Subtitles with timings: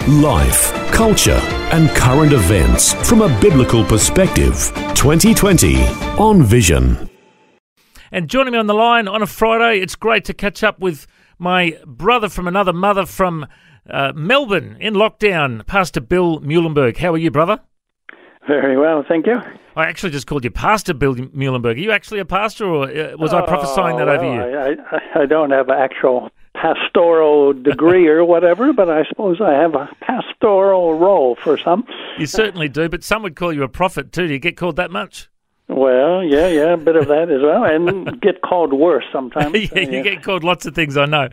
[0.00, 1.40] Life, culture,
[1.72, 4.54] and current events from a biblical perspective.
[4.94, 5.82] 2020
[6.16, 7.10] on Vision.
[8.12, 11.08] And joining me on the line on a Friday, it's great to catch up with
[11.40, 13.48] my brother from another mother from
[13.90, 16.98] uh, Melbourne in lockdown, Pastor Bill Muehlenberg.
[16.98, 17.58] How are you, brother?
[18.46, 19.34] Very well, thank you.
[19.74, 21.74] I actually just called you Pastor Bill Muehlenberg.
[21.74, 24.40] Are you actually a pastor, or uh, was I prophesying that Oh, over you?
[24.40, 29.52] I, I, I don't have an actual pastoral degree or whatever, but I suppose I
[29.52, 31.86] have a pastoral role for some.
[32.18, 34.26] You certainly do, but some would call you a prophet too.
[34.26, 35.28] Do you get called that much?
[35.68, 39.52] Well, yeah, yeah, a bit of that as well, and get called worse sometimes.
[39.54, 41.28] yeah, so, you get called lots of things, I know.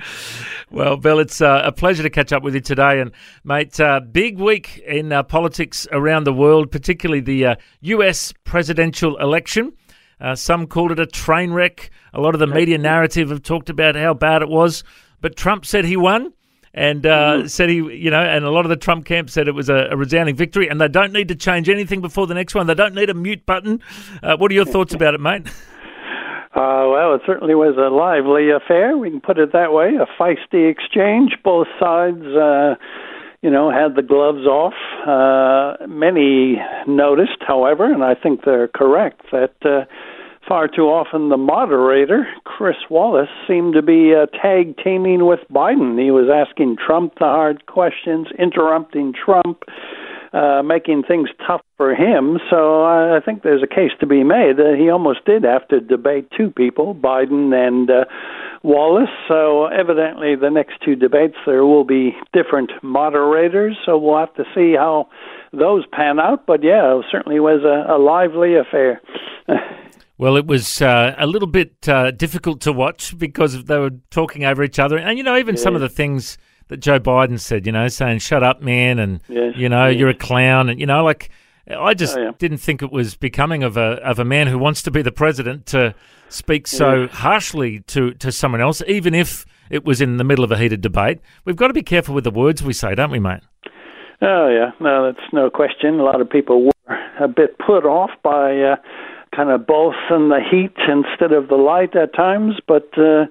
[0.72, 3.00] Well, Bill, it's uh, a pleasure to catch up with you today.
[3.00, 3.12] And,
[3.44, 9.18] mate, uh, big week in uh, politics around the world, particularly the uh, US presidential
[9.18, 9.74] election.
[10.20, 11.92] Uh, some called it a train wreck.
[12.14, 14.84] A lot of the media narrative have talked about how bad it was.
[15.24, 16.34] But Trump said he won
[16.74, 19.56] and uh, said he, you know, and a lot of the Trump camp said it
[19.56, 22.54] was a, a resounding victory and they don't need to change anything before the next
[22.54, 22.68] one.
[22.68, 23.82] They don't need a mute button.
[24.22, 25.48] Uh, what are your thoughts about it, mate?
[26.56, 28.96] Uh, well, it certainly was a lively affair.
[28.96, 29.94] We can put it that way.
[29.96, 31.32] A feisty exchange.
[31.44, 32.76] Both sides, uh,
[33.42, 34.76] you know, had the gloves off.
[35.04, 39.86] Uh, many noticed, however, and I think they're correct, that uh,
[40.48, 46.02] far too often the moderator, Chris Wallace, seemed to be uh, tag teaming with Biden.
[46.02, 49.64] He was asking Trump the hard questions, interrupting Trump
[50.34, 52.40] uh, making things tough for him.
[52.50, 55.80] So I, think there's a case to be made that he almost did have to
[55.80, 58.06] debate two people, Biden and uh,
[58.64, 59.14] Wallace.
[59.28, 63.78] So evidently, the next two debates there will be different moderators.
[63.86, 65.08] So we'll have to see how
[65.52, 66.48] those pan out.
[66.48, 69.02] But yeah, it certainly was a, a lively affair.
[70.18, 74.46] Well, it was uh, a little bit uh, difficult to watch because they were talking
[74.46, 76.38] over each other, and you know, even some of the things
[76.68, 80.00] that Joe Biden said, you know, saying "shut up, man," and Yes, you know, yes.
[80.00, 81.30] you're a clown, and you know, like
[81.70, 82.32] I just Oh, yeah.
[82.38, 85.12] didn't think it was becoming of a of a man who wants to be the
[85.12, 85.96] president to
[86.30, 90.52] speak so harshly to to someone else, even if it was in the middle of
[90.52, 91.20] a heated debate.
[91.44, 93.42] We've got to be careful with the words we say, don't we, mate?
[94.22, 96.00] Oh yeah, no, that's no question.
[96.00, 98.76] A lot of people were a bit put off by uh,
[99.36, 102.56] kind of both in the heat instead of the light at times.
[102.68, 103.26] But uh,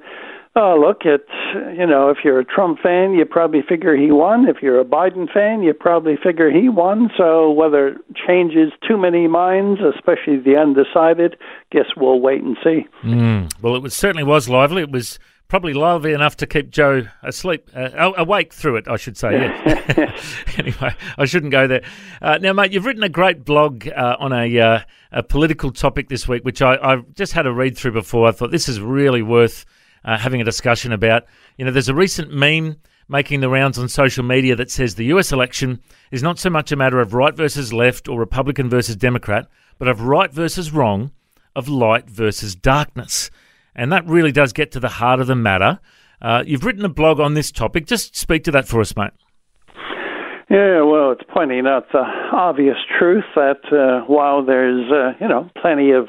[0.57, 1.31] oh, look, it's
[1.79, 4.49] you know, if you're a Trump fan, you probably figure he won.
[4.49, 7.11] If you're a Biden fan, you probably figure he won.
[7.17, 7.97] So whether
[8.27, 11.37] changes too many minds, especially the undecided,
[11.71, 12.87] guess we'll wait and see.
[13.03, 13.53] Mm.
[13.63, 14.83] Well, it was certainly was lively.
[14.83, 15.19] It was
[15.53, 19.33] probably lively enough to keep Joe asleep, uh, awake through it, I should say.
[19.33, 20.19] Yeah.
[20.57, 21.83] anyway, I shouldn't go there.
[22.23, 24.81] Uh, now, mate, you've written a great blog uh, on a, uh,
[25.13, 28.27] a political topic this week, which I, I've just had a read through before.
[28.27, 29.67] I thought this is really worth
[30.07, 31.27] uh, having a discussion about.
[31.59, 35.13] You know, there's a recent meme making the rounds on social media that says the
[35.17, 38.97] US election is not so much a matter of right versus left or Republican versus
[38.97, 39.49] Democrat,
[39.79, 41.13] but of right versus wrong,
[41.55, 43.31] of light versus darkness.
[43.75, 45.79] And that really does get to the heart of the matter.
[46.21, 47.87] Uh, you've written a blog on this topic.
[47.87, 49.11] Just speak to that for us, mate.
[50.51, 55.49] Yeah, well, it's pointing out the obvious truth that uh, while there's, uh, you know,
[55.61, 56.09] plenty of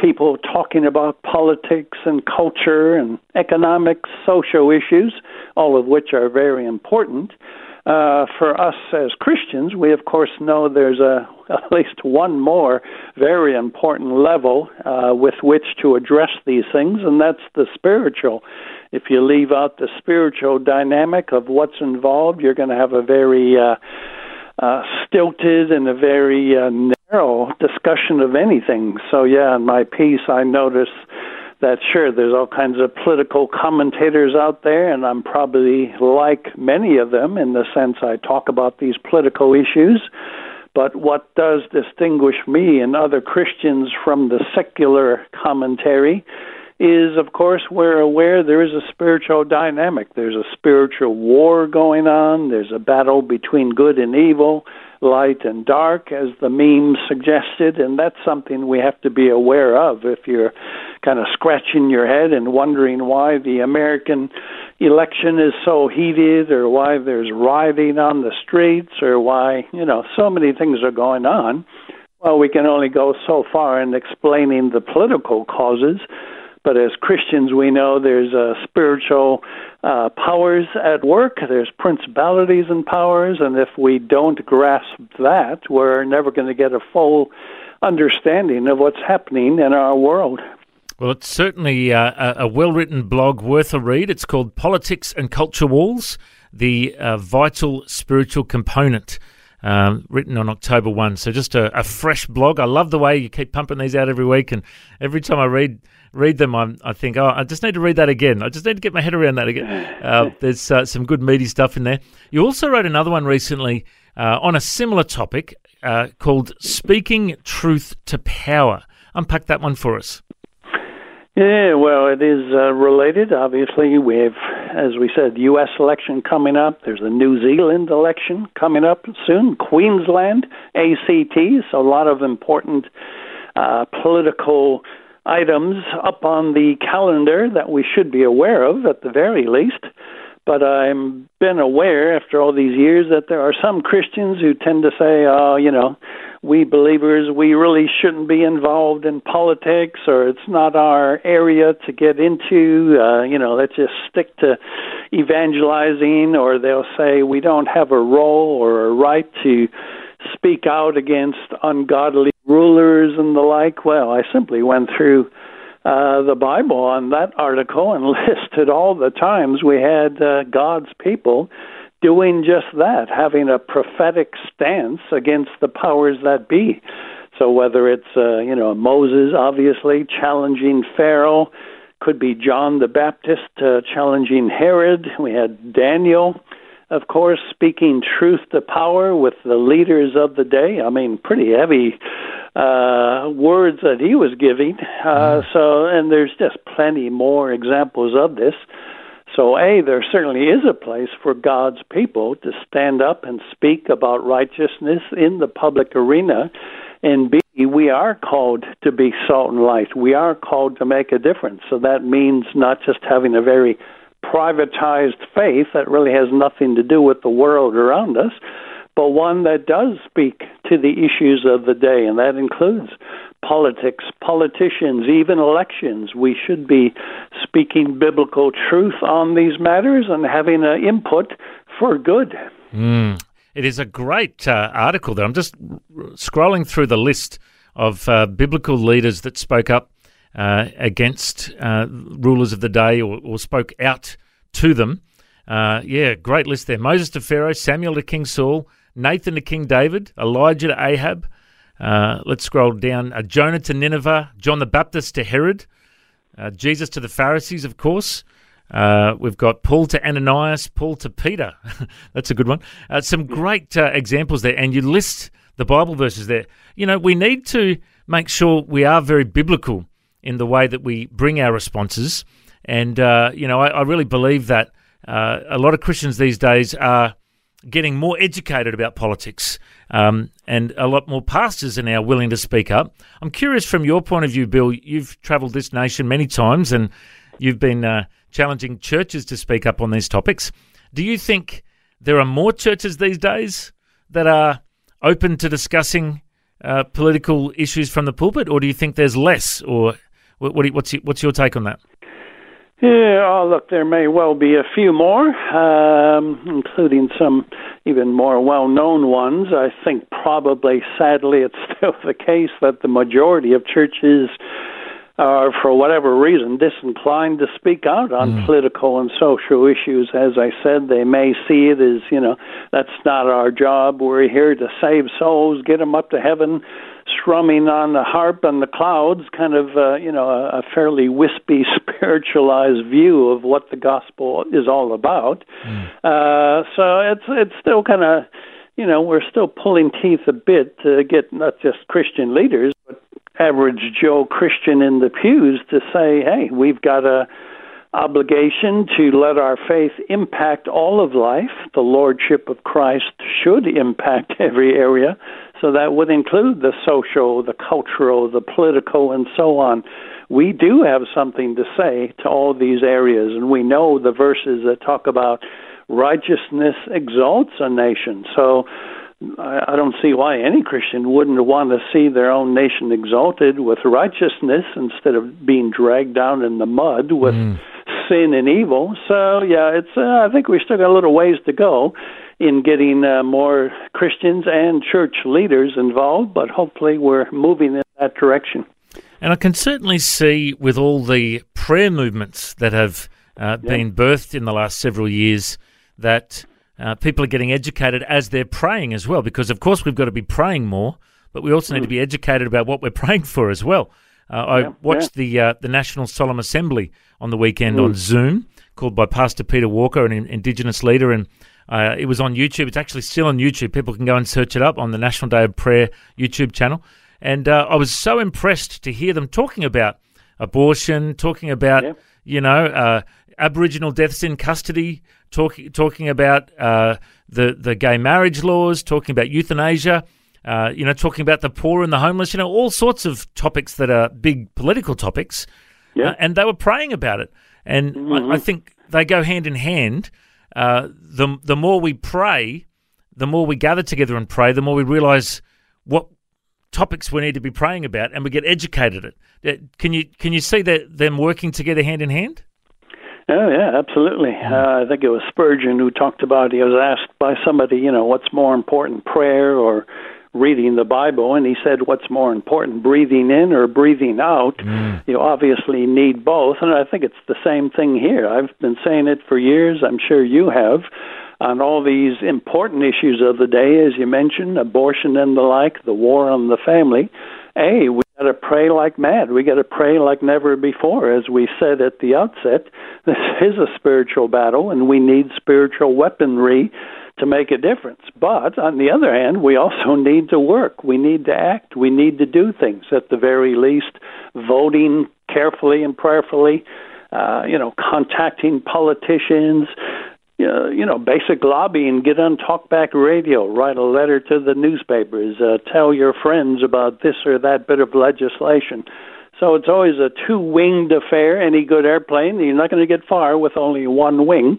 [0.00, 5.12] people talking about politics and culture and economics, social issues,
[5.56, 7.32] all of which are very important,
[7.84, 12.80] uh, for us as Christians, we of course know there's a at least one more
[13.18, 18.42] very important level uh, with which to address these things, and that's the spiritual.
[18.92, 23.02] If you leave out the spiritual dynamic of what's involved, you're going to have a
[23.02, 23.74] very uh,
[24.62, 26.70] uh, stilted and a very uh,
[27.10, 28.96] narrow discussion of anything.
[29.10, 30.88] So, yeah, in my piece, I notice
[31.62, 36.98] that sure, there's all kinds of political commentators out there, and I'm probably like many
[36.98, 40.02] of them in the sense I talk about these political issues.
[40.74, 46.24] But what does distinguish me and other Christians from the secular commentary
[46.80, 50.14] is, of course, we're aware there is a spiritual dynamic.
[50.14, 54.64] There's a spiritual war going on, there's a battle between good and evil,
[55.02, 59.76] light and dark, as the meme suggested, and that's something we have to be aware
[59.76, 60.52] of if you're
[61.04, 64.30] kind of scratching your head and wondering why the American
[64.78, 70.04] election is so heated or why there's rioting on the streets or why, you know,
[70.16, 71.64] so many things are going on.
[72.20, 76.00] Well, we can only go so far in explaining the political causes,
[76.62, 79.40] but as Christians, we know there's a spiritual
[79.82, 86.04] uh, powers at work, there's principalities and powers, and if we don't grasp that, we're
[86.04, 87.30] never going to get a full
[87.82, 90.40] understanding of what's happening in our world.
[91.00, 94.08] Well, it's certainly uh, a, well written blog worth a read.
[94.08, 96.16] It's called Politics and Culture Wars
[96.52, 99.18] The uh, Vital Spiritual Component.
[99.64, 101.16] Um, written on October 1.
[101.16, 102.58] So just a, a, fresh blog.
[102.58, 104.50] I love the way you keep pumping these out every week.
[104.50, 104.62] And
[105.00, 105.78] every time I read
[106.12, 108.42] read them, I'm, i think, oh, I just need to read that again.
[108.42, 110.02] I just need to get my head around that again.
[110.02, 112.00] Uh, there's uh, some good meaty stuff in there.
[112.32, 113.84] You also wrote another one recently
[114.16, 118.82] uh, on a similar topic uh, called Speaking Truth to Power.
[119.14, 120.22] Unpack that one for us.
[121.34, 123.32] Yeah, well, it is uh, related.
[123.32, 124.36] Obviously, we have,
[124.76, 125.70] as we said, U.S.
[125.78, 126.80] election coming up.
[126.84, 129.56] There's a New Zealand election coming up soon.
[129.56, 131.38] Queensland, ACT.
[131.70, 132.84] So a lot of important
[133.56, 134.82] uh, political
[135.24, 139.84] items up on the calendar that we should be aware of, at the very least.
[140.44, 144.82] But I've been aware after all these years that there are some Christians who tend
[144.82, 145.96] to say, "Oh, you know."
[146.42, 151.92] we believers we really shouldn't be involved in politics or it's not our area to
[151.92, 154.56] get into uh you know let's just stick to
[155.14, 159.68] evangelizing or they'll say we don't have a role or a right to
[160.34, 165.30] speak out against ungodly rulers and the like well i simply went through
[165.84, 170.90] uh, the Bible on that article and listed all the times we had uh, God's
[171.02, 171.50] people
[172.00, 176.80] doing just that, having a prophetic stance against the powers that be.
[177.38, 181.50] So whether it's uh, you know Moses, obviously challenging Pharaoh,
[182.00, 185.06] could be John the Baptist uh, challenging Herod.
[185.18, 186.40] We had Daniel,
[186.90, 190.80] of course, speaking truth to power with the leaders of the day.
[190.84, 191.98] I mean, pretty heavy
[192.54, 194.76] uh, words that he was giving.
[195.04, 195.52] Uh, mm.
[195.52, 198.54] so, and there's just plenty more examples of this.
[199.34, 203.88] So, A, there certainly is a place for God's people to stand up and speak
[203.88, 206.50] about righteousness in the public arena.
[207.02, 209.96] And B, we are called to be salt and light.
[209.96, 211.62] We are called to make a difference.
[211.70, 213.78] So that means not just having a very
[214.24, 218.32] privatized faith that really has nothing to do with the world around us,
[218.94, 222.90] but one that does speak to the issues of the day, and that includes
[223.46, 226.14] politics, politicians, even elections.
[226.14, 226.94] We should be
[227.42, 231.32] speaking biblical truth on these matters and having an input
[231.78, 232.34] for good.
[232.72, 233.20] Mm.
[233.54, 235.24] It is a great uh, article there.
[235.24, 235.54] I'm just
[236.14, 237.38] scrolling through the list
[237.74, 239.90] of uh, biblical leaders that spoke up
[240.34, 244.16] uh, against uh, rulers of the day or, or, spoke out
[244.54, 245.02] to them.
[245.46, 246.78] Uh, yeah, great list there.
[246.78, 251.26] Moses to Pharaoh, Samuel to King Saul, Nathan to King David, Elijah to Ahab,
[251.82, 253.12] uh, let's scroll down.
[253.12, 255.66] Uh, Jonah to Nineveh, John the Baptist to Herod,
[256.38, 258.24] uh, Jesus to the Pharisees, of course.
[258.70, 261.54] Uh, we've got Paul to Ananias, Paul to Peter.
[262.14, 262.60] That's a good one.
[262.88, 266.46] Uh, some great uh, examples there, and you list the Bible verses there.
[266.76, 269.86] You know, we need to make sure we are very biblical
[270.22, 272.24] in the way that we bring our responses.
[272.64, 274.70] And, you know, I, I, really believe that
[275.04, 277.16] a lot of Christians these days are
[277.68, 279.58] getting more educated about politics,
[279.90, 282.94] um, and a lot more pastors are now willing to speak up.
[283.20, 284.72] I'm curious from your point of view, Bill.
[284.72, 286.90] You've travelled this nation many times, and
[287.38, 290.50] you've been uh, challenging churches to speak up on these topics.
[290.94, 291.62] Do you think
[292.00, 293.72] there are more churches these days
[294.10, 294.60] that are
[295.02, 296.22] open to discussing
[296.64, 299.62] uh, political issues from the pulpit, or do you think there's less?
[299.62, 299.94] Or
[300.38, 301.80] what, what, what's what's your take on that?
[302.82, 307.46] Yeah, oh, look, there may well be a few more, um, including some
[307.84, 309.48] even more well known ones.
[309.54, 314.30] I think probably, sadly, it's still the case that the majority of churches
[315.16, 318.46] are, for whatever reason, disinclined to speak out on mm.
[318.46, 320.10] political and social issues.
[320.12, 322.34] As I said, they may see it as, you know,
[322.72, 324.00] that's not our job.
[324.00, 326.62] We're here to save souls, get them up to heaven
[327.22, 331.08] strumming on the harp and the clouds, kind of uh, you know a, a fairly
[331.08, 335.44] wispy, spiritualized view of what the gospel is all about.
[335.64, 335.88] Mm.
[336.04, 338.24] Uh, so it's it's still kind of
[338.76, 343.02] you know we're still pulling teeth a bit to get not just Christian leaders but
[343.38, 347.26] average Joe Christian in the pews to say, hey, we've got a
[347.94, 351.50] obligation to let our faith impact all of life.
[351.74, 353.12] The lordship of Christ
[353.42, 355.16] should impact every area.
[355.62, 359.84] So that would include the social, the cultural, the political, and so on.
[360.28, 364.64] We do have something to say to all these areas, and we know the verses
[364.66, 365.40] that talk about
[365.88, 368.24] righteousness exalts a nation.
[368.34, 368.64] So
[369.38, 373.60] I, I don't see why any Christian wouldn't want to see their own nation exalted
[373.60, 377.58] with righteousness instead of being dragged down in the mud with mm.
[378.08, 378.96] sin and evil.
[379.06, 379.94] So yeah, it's.
[379.96, 381.94] Uh, I think we still got a little ways to go
[382.42, 388.16] in getting uh, more Christians and church leaders involved, but hopefully we're moving in that
[388.16, 388.66] direction.
[389.20, 393.76] And I can certainly see with all the prayer movements that have uh, yeah.
[393.76, 395.56] been birthed in the last several years
[395.96, 396.44] that
[396.80, 400.06] uh, people are getting educated as they're praying as well, because of course we've got
[400.06, 400.98] to be praying more,
[401.32, 401.76] but we also mm.
[401.76, 403.92] need to be educated about what we're praying for as well.
[404.28, 405.24] Uh, I yeah, watched yeah.
[405.24, 407.84] the uh, the National Solemn Assembly on the weekend mm.
[407.84, 411.28] on Zoom, called by Pastor Peter Walker, an Indigenous leader, and
[411.68, 412.68] uh, it was on YouTube.
[412.68, 413.72] It's actually still on YouTube.
[413.72, 416.82] People can go and search it up on the National Day of Prayer YouTube channel.
[417.20, 419.98] And uh, I was so impressed to hear them talking about
[420.38, 421.92] abortion, talking about yeah.
[422.24, 423.02] you know uh,
[423.38, 426.96] Aboriginal deaths in custody, talking talking about uh,
[427.28, 430.04] the the gay marriage laws, talking about euthanasia.
[430.44, 433.32] Uh, you know, talking about the poor and the homeless, you know, all sorts of
[433.36, 435.46] topics that are big political topics.
[435.94, 436.10] Yeah.
[436.10, 437.32] Uh, and they were praying about it.
[437.64, 438.32] And mm-hmm.
[438.32, 440.10] I, I, think they go hand in hand.
[440.54, 442.66] Uh, the the more we pray,
[443.16, 445.42] the more we gather together and pray, the more we realize
[445.84, 446.08] what
[446.70, 449.14] topics we need to be praying about, and we get educated.
[449.42, 452.42] It can you can you see that them working together hand in hand?
[453.28, 454.30] Oh yeah, absolutely.
[454.30, 456.52] Uh, I think it was Spurgeon who talked about.
[456.52, 459.86] He was asked by somebody, you know, what's more important, prayer or
[460.34, 465.02] reading the Bible, and he said, "What's more important, breathing in or breathing out?" Mm.
[465.06, 468.28] You obviously need both, and I think it's the same thing here.
[468.28, 469.82] I've been saying it for years.
[469.82, 470.84] I'm sure you have
[471.40, 475.84] on all these important issues of the day, as you mentioned, abortion and the like,
[475.84, 477.10] the war on the family.
[477.56, 479.32] A, we got to pray like mad.
[479.32, 481.12] We got to pray like never before.
[481.12, 482.66] As we said at the outset,
[483.04, 486.70] this is a spiritual battle, and we need spiritual weaponry
[487.18, 488.00] to make a difference.
[488.18, 490.82] But on the other hand, we also need to work.
[490.84, 491.76] We need to act.
[491.76, 492.84] We need to do things.
[492.92, 493.98] At the very least,
[494.34, 496.64] voting carefully and prayerfully.
[497.12, 499.68] Uh, you know, contacting politicians,
[500.40, 505.36] uh, you know, basic lobbying, get on talkback radio, write a letter to the newspapers,
[505.38, 508.82] uh, tell your friends about this or that bit of legislation.
[509.38, 511.40] So it's always a two winged affair.
[511.40, 514.58] Any good airplane, you're not going to get far with only one wing.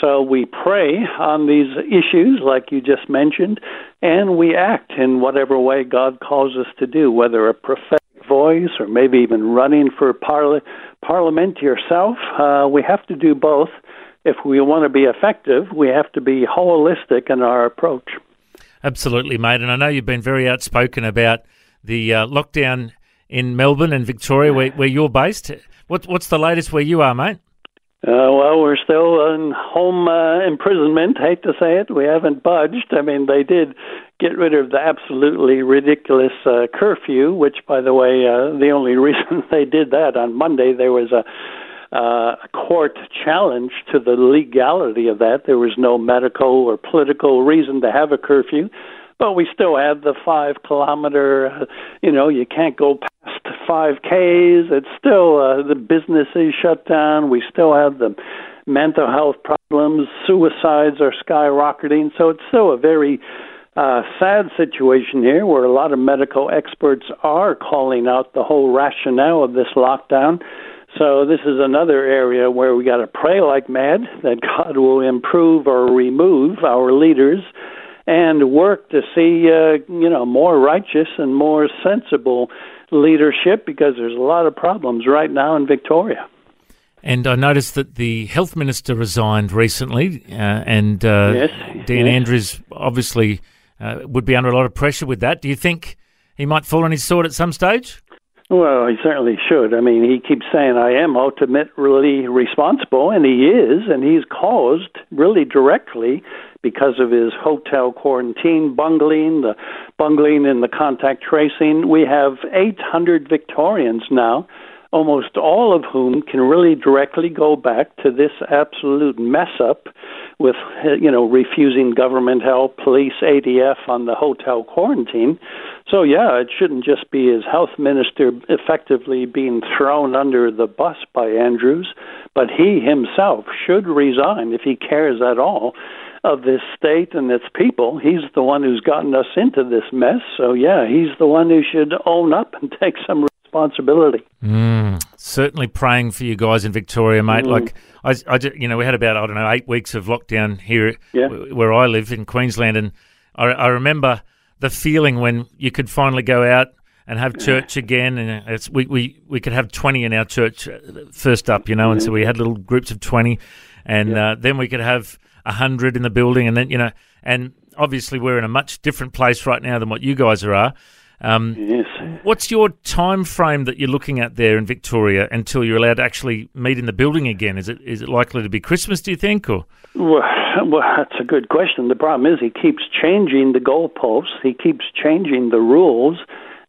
[0.00, 3.60] So we pray on these issues, like you just mentioned,
[4.00, 8.68] and we act in whatever way God calls us to do, whether a prophetic voice
[8.78, 10.60] or maybe even running for parli-
[11.04, 12.16] parliament yourself.
[12.38, 13.70] Uh, we have to do both.
[14.24, 18.10] If we want to be effective, we have to be holistic in our approach.
[18.84, 19.60] Absolutely, mate.
[19.60, 21.40] And I know you've been very outspoken about
[21.82, 22.92] the uh, lockdown
[23.28, 25.50] in Melbourne and Victoria, where, where you're based.
[25.86, 27.38] What, what's the latest where you are, mate?
[28.06, 31.18] Uh, well, we're still in home uh, imprisonment.
[31.18, 32.86] Hate to say it, we haven't budged.
[32.92, 33.74] I mean, they did
[34.20, 38.94] get rid of the absolutely ridiculous uh, curfew, which, by the way, uh, the only
[38.94, 41.24] reason they did that on Monday there was a
[41.90, 45.44] uh, a court challenge to the legality of that.
[45.46, 48.68] There was no medical or political reason to have a curfew,
[49.18, 51.48] but we still had the five kilometer.
[51.48, 51.64] Uh,
[52.02, 54.70] you know, you can't go past five Ks.
[54.70, 57.30] It's still uh, the business is shut down.
[57.30, 58.14] We still have the
[58.66, 60.08] mental health problems.
[60.26, 62.10] Suicides are skyrocketing.
[62.16, 63.18] So it's still a very
[63.76, 68.72] uh, sad situation here where a lot of medical experts are calling out the whole
[68.72, 70.40] rationale of this lockdown.
[70.98, 75.00] So this is another area where we got to pray like mad that God will
[75.00, 77.40] improve or remove our leaders
[78.08, 82.48] and work to see uh, you know more righteous and more sensible
[82.90, 86.26] leadership because there's a lot of problems right now in Victoria.
[87.02, 91.50] And I noticed that the health minister resigned recently, uh, and uh, yes,
[91.86, 92.14] Dan yes.
[92.14, 93.40] Andrews obviously
[93.78, 95.42] uh, would be under a lot of pressure with that.
[95.42, 95.96] Do you think
[96.34, 98.02] he might fall on his sword at some stage?
[98.50, 99.74] Well, he certainly should.
[99.74, 104.96] I mean, he keeps saying, I am ultimately responsible, and he is, and he's caused
[105.10, 106.22] really directly
[106.70, 109.54] because of his hotel quarantine bungling, the
[109.96, 111.88] bungling in the contact tracing.
[111.88, 114.46] We have 800 Victorians now,
[114.92, 119.88] almost all of whom can really directly go back to this absolute mess up
[120.38, 120.56] with,
[121.00, 125.38] you know, refusing government help, police, ADF on the hotel quarantine.
[125.90, 130.96] So, yeah, it shouldn't just be his health minister effectively being thrown under the bus
[131.14, 131.94] by Andrews,
[132.34, 135.74] but he himself should resign if he cares at all
[136.28, 137.98] of this state and its people.
[137.98, 140.20] He's the one who's gotten us into this mess.
[140.36, 144.24] So, yeah, he's the one who should own up and take some responsibility.
[144.42, 147.46] Mm, certainly praying for you guys in Victoria, mate.
[147.46, 147.50] Mm.
[147.50, 150.60] Like, I, I, you know, we had about, I don't know, eight weeks of lockdown
[150.60, 151.28] here yeah.
[151.28, 152.76] where I live in Queensland.
[152.76, 152.92] And
[153.34, 154.22] I, I remember
[154.60, 156.68] the feeling when you could finally go out
[157.06, 158.18] and have church again.
[158.18, 160.78] And it's, we, we, we could have 20 in our church uh,
[161.10, 163.38] first up, you know, and so we had little groups of 20.
[163.86, 165.18] And uh, then we could have
[165.48, 166.46] 100 in the building.
[166.46, 166.90] And then, you know,
[167.22, 170.74] and obviously we're in a much different place right now than what you guys are.
[171.20, 171.86] Um, yes.
[172.22, 176.02] What's your time frame that you're looking at there in Victoria until you're allowed to
[176.02, 177.58] actually meet in the building again?
[177.58, 179.00] Is it is it likely to be Christmas?
[179.00, 179.64] Do you think, or
[179.94, 180.22] Well,
[180.66, 181.88] well, that's a good question.
[181.88, 184.40] The problem is he keeps changing the goalposts.
[184.42, 186.18] He keeps changing the rules,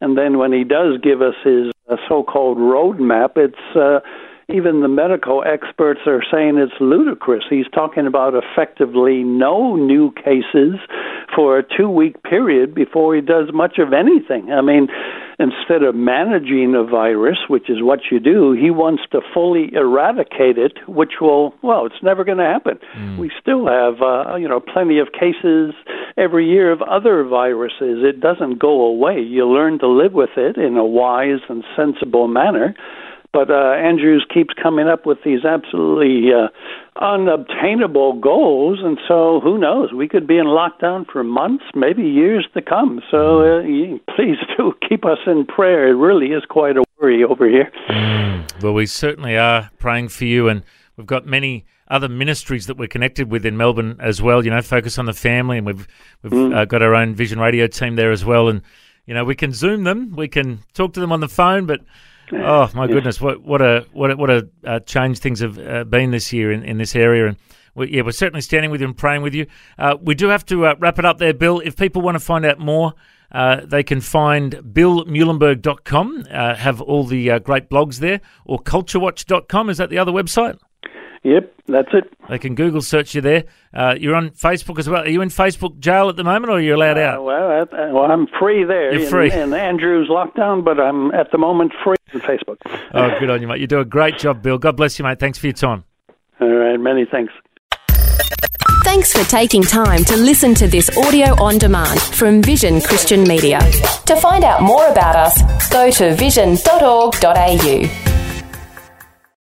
[0.00, 4.00] and then when he does give us his uh, so-called roadmap, it's uh,
[4.54, 7.44] even the medical experts are saying it's ludicrous.
[7.48, 10.76] He's talking about effectively no new cases
[11.34, 14.50] for a two-week period before he does much of anything.
[14.52, 14.88] I mean,
[15.38, 20.58] instead of managing a virus, which is what you do, he wants to fully eradicate
[20.58, 22.78] it, which will, well, it's never going to happen.
[23.18, 25.74] We still have, uh, you know, plenty of cases
[26.16, 28.04] every year of other viruses.
[28.04, 29.20] It doesn't go away.
[29.20, 32.74] You learn to live with it in a wise and sensible manner.
[33.32, 36.48] But uh, Andrews keeps coming up with these absolutely uh,
[37.00, 39.92] unobtainable goals, and so who knows?
[39.92, 43.00] We could be in lockdown for months, maybe years to come.
[43.08, 43.62] So uh,
[44.16, 45.88] please do keep us in prayer.
[45.88, 47.70] It really is quite a worry over here.
[48.62, 50.64] Well, we certainly are praying for you, and
[50.96, 54.44] we've got many other ministries that we're connected with in Melbourne as well.
[54.44, 55.86] You know, focus on the family, and we've
[56.22, 58.48] we've uh, got our own Vision Radio team there as well.
[58.48, 58.62] And
[59.06, 61.80] you know, we can Zoom them, we can talk to them on the phone, but
[62.32, 65.84] oh my goodness, what what a what a, what a uh, change things have uh,
[65.84, 67.28] been this year in, in this area.
[67.28, 67.36] And
[67.74, 69.46] we, yeah, we're certainly standing with you and praying with you.
[69.78, 71.60] Uh, we do have to uh, wrap it up there, Bill.
[71.60, 72.94] If people want to find out more.
[73.32, 79.70] Uh, they can find billmuehlenberg.com, uh, have all the uh, great blogs there, or culturewatch.com.
[79.70, 80.58] Is that the other website?
[81.22, 82.10] Yep, that's it.
[82.30, 83.44] They can Google search you there.
[83.74, 85.02] Uh, you're on Facebook as well.
[85.02, 87.24] Are you in Facebook jail at the moment, or are you allowed Uh, out?
[87.24, 88.92] well, uh, well, I'm free there.
[88.94, 89.30] You're in, free.
[89.32, 92.56] in Andrew's lockdown, but I'm at the moment free on Facebook.
[92.94, 93.60] Oh, good on you, mate.
[93.60, 94.58] You do a great job, Bill.
[94.58, 95.20] God bless you, mate.
[95.20, 95.84] Thanks for your time.
[96.40, 97.32] All right, many thanks.
[98.82, 103.60] Thanks for taking time to listen to this audio on demand from Vision Christian Media.
[104.06, 108.19] To find out more about us, go to vision.org.au.